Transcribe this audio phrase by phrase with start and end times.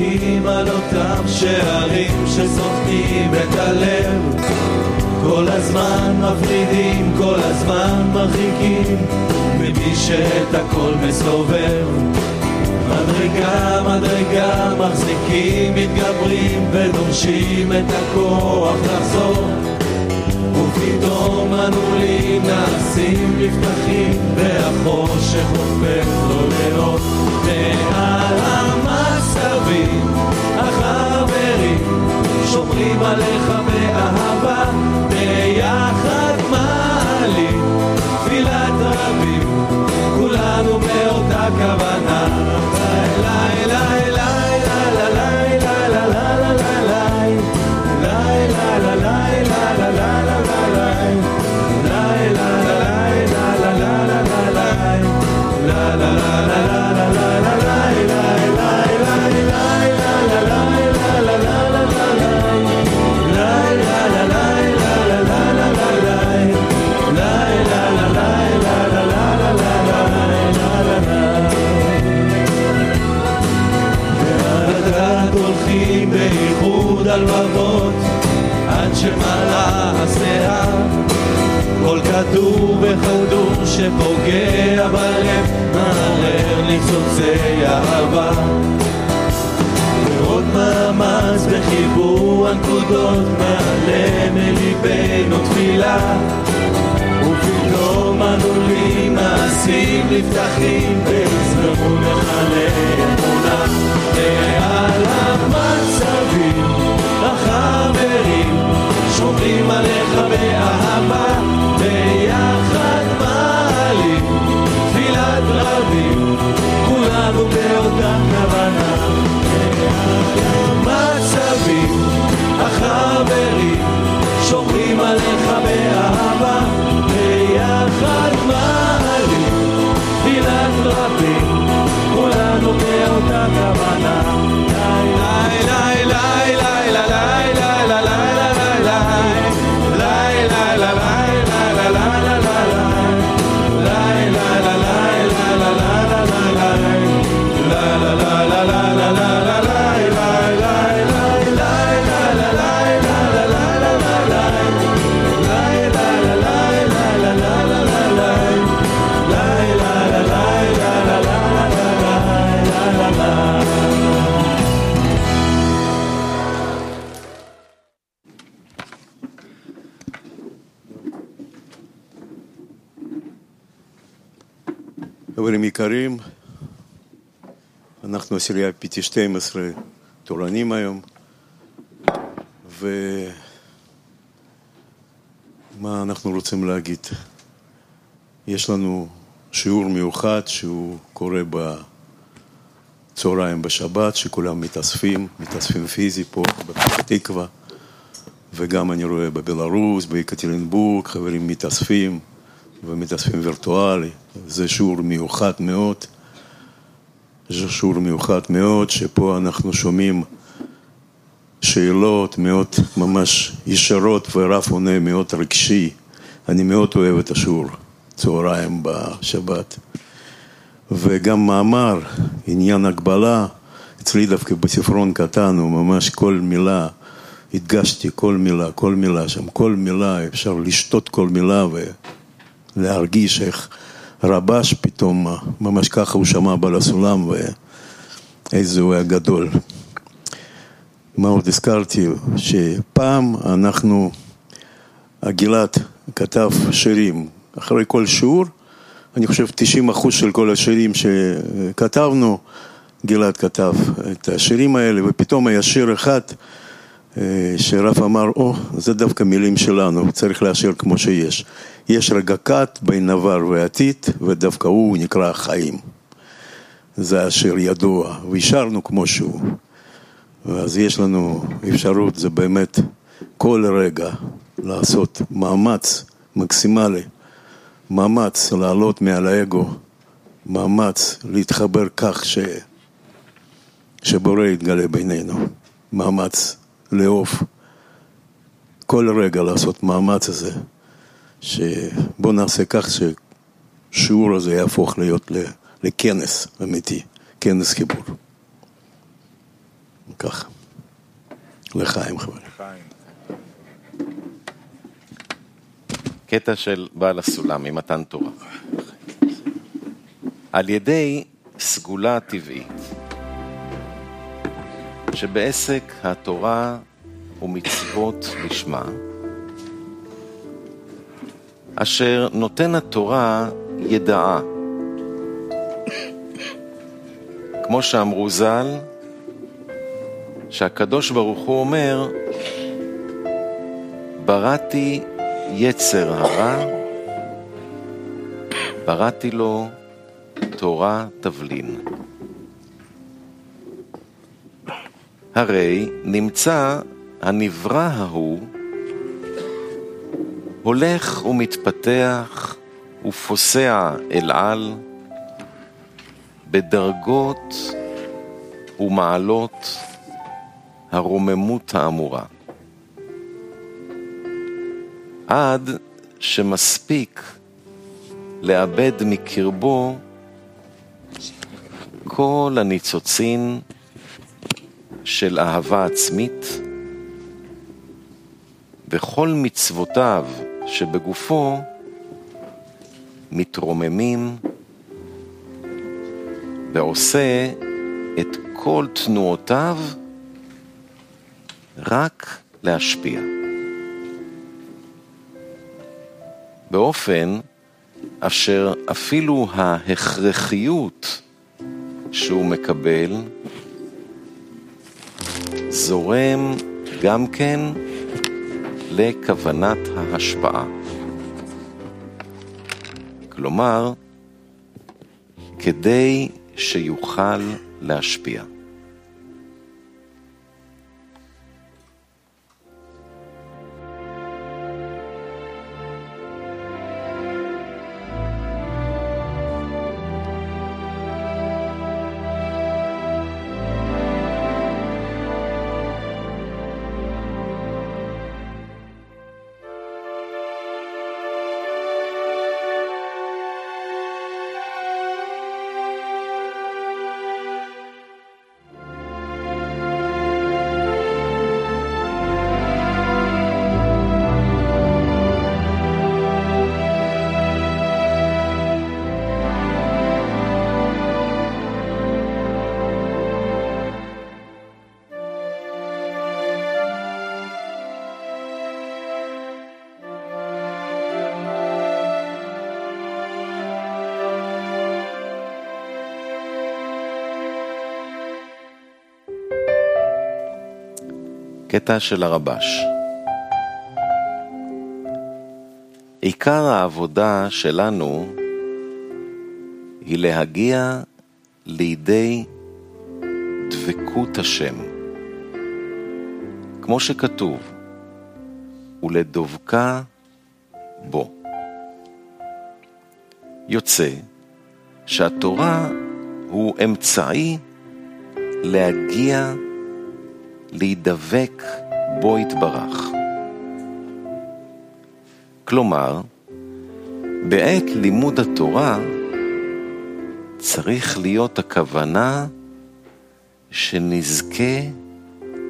[0.00, 4.42] דופקים על אותם שערים שסוחטים את הלב.
[5.22, 9.06] כל הזמן מפרידים, כל הזמן מרחיקים
[9.58, 11.86] ממי שאת הכל מסובב.
[12.88, 19.44] מדרגה, מדרגה, מחזיקים, מתגברים ודורשים את הכוח לחזור.
[20.52, 27.00] ופתאום אנו לי נעשים נפתחים והחושך הופך לו לאות
[27.44, 28.79] מעל
[30.58, 31.78] החברים
[32.46, 34.64] שומרים עליך באהבה
[77.10, 77.94] הלבבות
[78.68, 80.70] עד שמלאה השיער
[81.84, 88.30] כל כדור וכדור שפוגע בלב מערער ניצוצי אהבה.
[90.06, 95.98] ועוד מאמץ בחיבור הנקודות מעלה מליבנו תפילה.
[97.20, 101.04] ופתאום עלולים מעשים נפתחים
[178.30, 179.70] אנחנו עשירייה פיטי 12
[180.24, 181.00] תורנים היום,
[182.78, 183.02] ומה
[186.02, 186.98] אנחנו רוצים להגיד?
[188.46, 189.08] יש לנו
[189.52, 191.40] שיעור מיוחד שהוא קורה
[193.12, 197.46] בצהריים בשבת, שכולם מתאספים, מתאספים פיזי פה בפתח תקווה,
[198.54, 202.20] וגם אני רואה בבלארוס, ביקטרינבורג, חברים מתאספים.
[202.84, 204.10] ומתאספים וירטואלי,
[204.46, 206.04] זה שיעור מיוחד מאוד,
[207.50, 210.22] זה שיעור מיוחד מאוד, שפה אנחנו שומעים
[211.60, 212.66] שאלות מאוד
[212.96, 215.90] ממש ישרות ורב עונה מאוד רגשי.
[216.48, 217.66] אני מאוד אוהב את השיעור,
[218.14, 219.78] צהריים בשבת.
[220.90, 222.00] וגם מאמר,
[222.46, 223.46] עניין הגבלה,
[224.02, 226.88] אצלי דווקא בספרון קטן הוא ממש כל מילה,
[227.54, 231.82] הדגשתי כל מילה, כל מילה שם, כל מילה, אפשר לשתות כל מילה ו...
[232.76, 233.68] להרגיש איך
[234.22, 235.26] רבש פתאום,
[235.60, 237.30] ממש ככה הוא שמע בעל הסולם
[238.52, 239.48] ואיזה הוא היה גדול.
[241.16, 242.06] מה עוד הזכרתי?
[242.36, 244.10] שפעם אנחנו,
[245.22, 245.76] הגלעד
[246.16, 247.28] כתב שירים,
[247.58, 248.44] אחרי כל שיעור,
[249.16, 252.38] אני חושב 90 אחוז של כל השירים שכתבנו,
[253.06, 253.74] גלעד כתב
[254.12, 256.20] את השירים האלה, ופתאום היה שיר אחד
[257.56, 261.44] שרב אמר, או, זה דווקא מילים שלנו, צריך להשאיר כמו שיש.
[261.88, 265.78] יש רגע קט בין עבר ועתיד, ודווקא הוא נקרא חיים.
[266.96, 269.40] זה השיר ידוע, והשארנו כמו שהוא.
[270.48, 272.78] אז יש לנו אפשרות, זה באמת
[273.36, 274.10] כל רגע
[274.58, 276.04] לעשות מאמץ
[276.36, 277.02] מקסימלי,
[277.90, 279.70] מאמץ לעלות מעל האגו,
[280.46, 282.38] מאמץ להתחבר כך ש...
[284.02, 285.34] שבורא יתגלה בינינו,
[285.92, 286.56] מאמץ
[286.92, 287.28] לאהוב,
[288.86, 290.52] כל רגע לעשות מאמץ הזה.
[291.40, 295.30] שבוא נעשה כך ששיעור הזה יהפוך להיות
[295.82, 297.02] לכנס אמיתי,
[297.40, 298.02] כנס חיבור.
[300.18, 300.48] כך.
[301.74, 302.46] לחיים חברים.
[306.26, 308.30] קטע של בעל הסולם ממתן תורה.
[310.52, 311.24] על ידי
[311.58, 312.68] סגולה טבעית,
[315.14, 316.78] שבעסק התורה
[317.42, 318.82] ומצוות לשמה,
[321.76, 323.48] אשר נותן התורה
[323.78, 324.40] ידעה.
[327.64, 328.66] כמו שאמרו ז"ל,
[330.50, 332.08] שהקדוש ברוך הוא אומר,
[334.24, 335.00] בראתי
[335.52, 336.64] יצר הרע,
[338.86, 339.68] בראתי לו
[340.56, 341.80] תורה תבלין.
[345.34, 346.80] הרי נמצא
[347.22, 348.40] הנברא ההוא
[350.62, 352.56] הולך ומתפתח
[353.04, 354.74] ופוסע אל על
[356.50, 357.54] בדרגות
[358.80, 359.76] ומעלות
[360.92, 362.24] הרוממות האמורה.
[365.26, 365.70] עד
[366.18, 367.22] שמספיק
[368.42, 369.96] לאבד מקרבו
[372.04, 373.60] כל הניצוצין
[375.10, 376.60] של אהבה עצמית
[378.88, 380.26] וכל מצוותיו
[380.66, 381.58] שבגופו
[383.32, 384.36] מתרוממים
[386.72, 387.50] ועושה
[388.20, 389.78] את כל תנועותיו
[391.78, 393.20] רק להשפיע.
[396.70, 397.40] באופן
[398.20, 401.22] אשר אפילו ההכרחיות
[402.12, 403.12] שהוא מקבל
[405.70, 406.54] זורם
[407.02, 407.60] גם כן
[408.90, 410.66] לכוונת ההשפעה.
[413.28, 413.92] כלומר,
[415.58, 417.40] כדי שיוכל
[417.80, 418.42] להשפיע.
[481.72, 482.84] קטע של הרבש.
[486.20, 488.26] עיקר העבודה שלנו
[490.06, 491.02] היא להגיע
[491.66, 492.44] לידי
[493.70, 494.74] דבקות השם.
[496.82, 497.60] כמו שכתוב,
[499.02, 500.02] ולדבקה
[501.04, 501.30] בו.
[503.68, 504.10] יוצא
[505.06, 505.88] שהתורה
[506.48, 507.58] הוא אמצעי
[508.62, 509.52] להגיע
[510.72, 511.62] להידבק
[512.20, 513.10] בו יתברך.
[515.64, 516.20] כלומר,
[517.48, 518.98] בעת לימוד התורה
[520.58, 522.46] צריך להיות הכוונה
[523.70, 524.80] שנזכה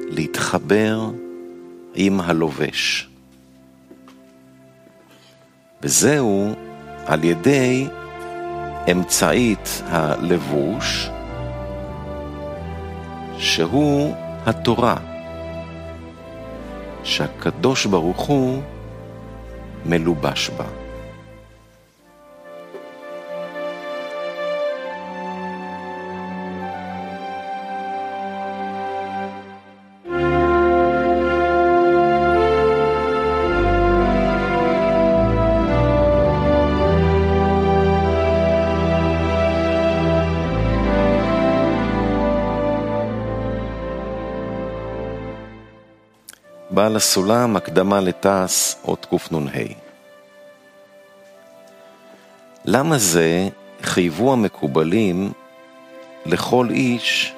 [0.07, 1.09] להתחבר
[1.95, 3.09] עם הלובש.
[5.83, 6.53] וזהו
[7.05, 7.87] על ידי
[8.91, 11.09] אמצעית הלבוש,
[13.37, 14.95] שהוא התורה,
[17.03, 18.61] שהקדוש ברוך הוא
[19.85, 20.80] מלובש בה.
[46.81, 49.61] בעל הסולם, הקדמה לתעש, אות קנ"ה.
[52.65, 53.47] למה זה
[53.81, 55.31] חייבו המקובלים
[56.25, 57.33] לכל איש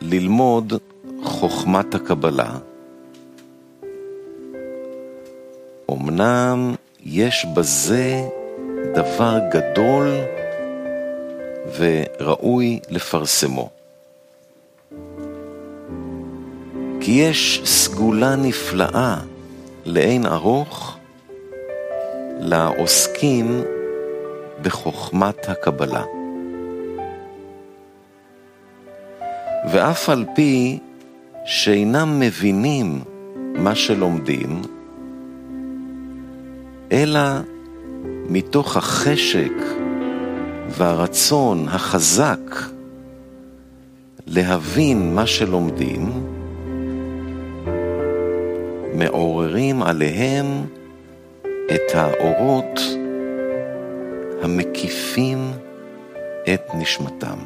[0.00, 0.72] ללמוד
[1.22, 2.50] חוכמת הקבלה?
[5.90, 8.28] אמנם יש בזה
[8.94, 10.08] דבר גדול
[11.78, 13.77] וראוי לפרסמו.
[17.08, 19.16] כי יש סגולה נפלאה
[19.84, 20.96] לאין ארוך
[22.40, 23.62] לעוסקים
[24.62, 26.04] בחוכמת הקבלה.
[29.72, 30.78] ואף על פי
[31.44, 33.00] שאינם מבינים
[33.54, 34.62] מה שלומדים,
[36.92, 37.20] אלא
[38.28, 39.54] מתוך החשק
[40.68, 42.40] והרצון החזק
[44.26, 46.27] להבין מה שלומדים,
[48.94, 50.46] מעוררים עליהם
[51.74, 52.80] את האורות
[54.42, 55.38] המקיפים
[56.54, 57.38] את נשמתם.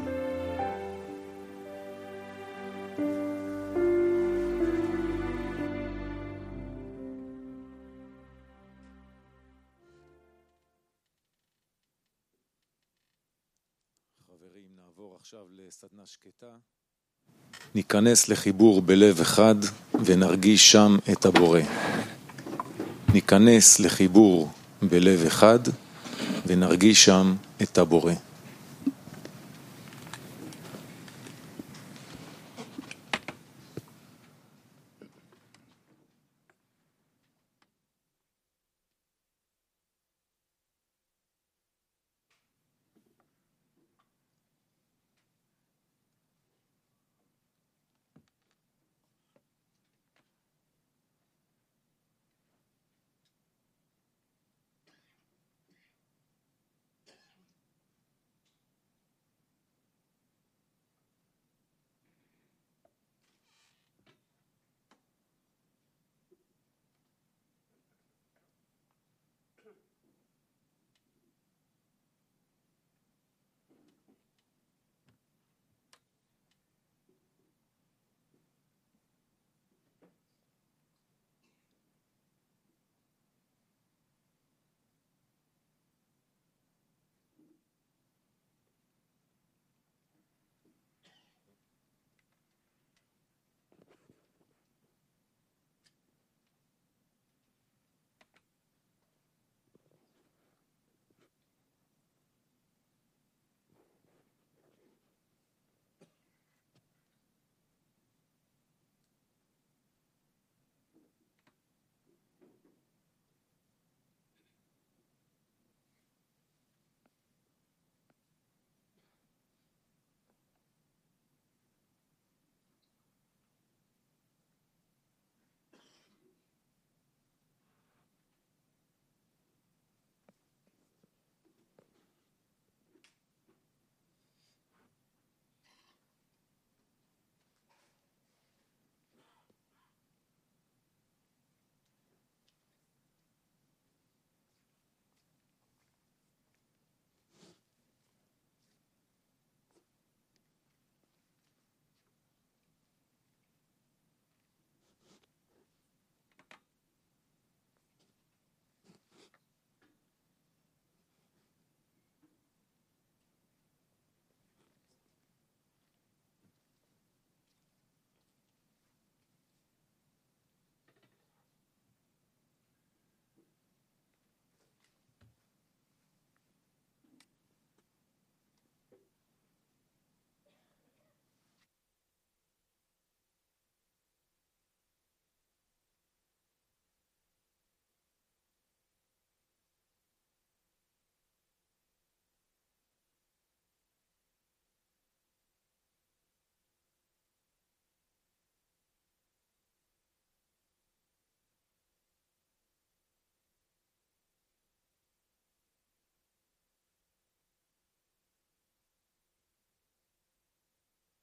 [14.28, 16.56] חברים, נעבור עכשיו לסדנה שקטה.
[17.74, 19.54] ניכנס לחיבור בלב אחד
[20.04, 21.60] ונרגיש שם את הבורא.
[23.14, 24.50] ניכנס לחיבור
[24.82, 25.58] בלב אחד
[26.46, 28.12] ונרגיש שם את הבורא.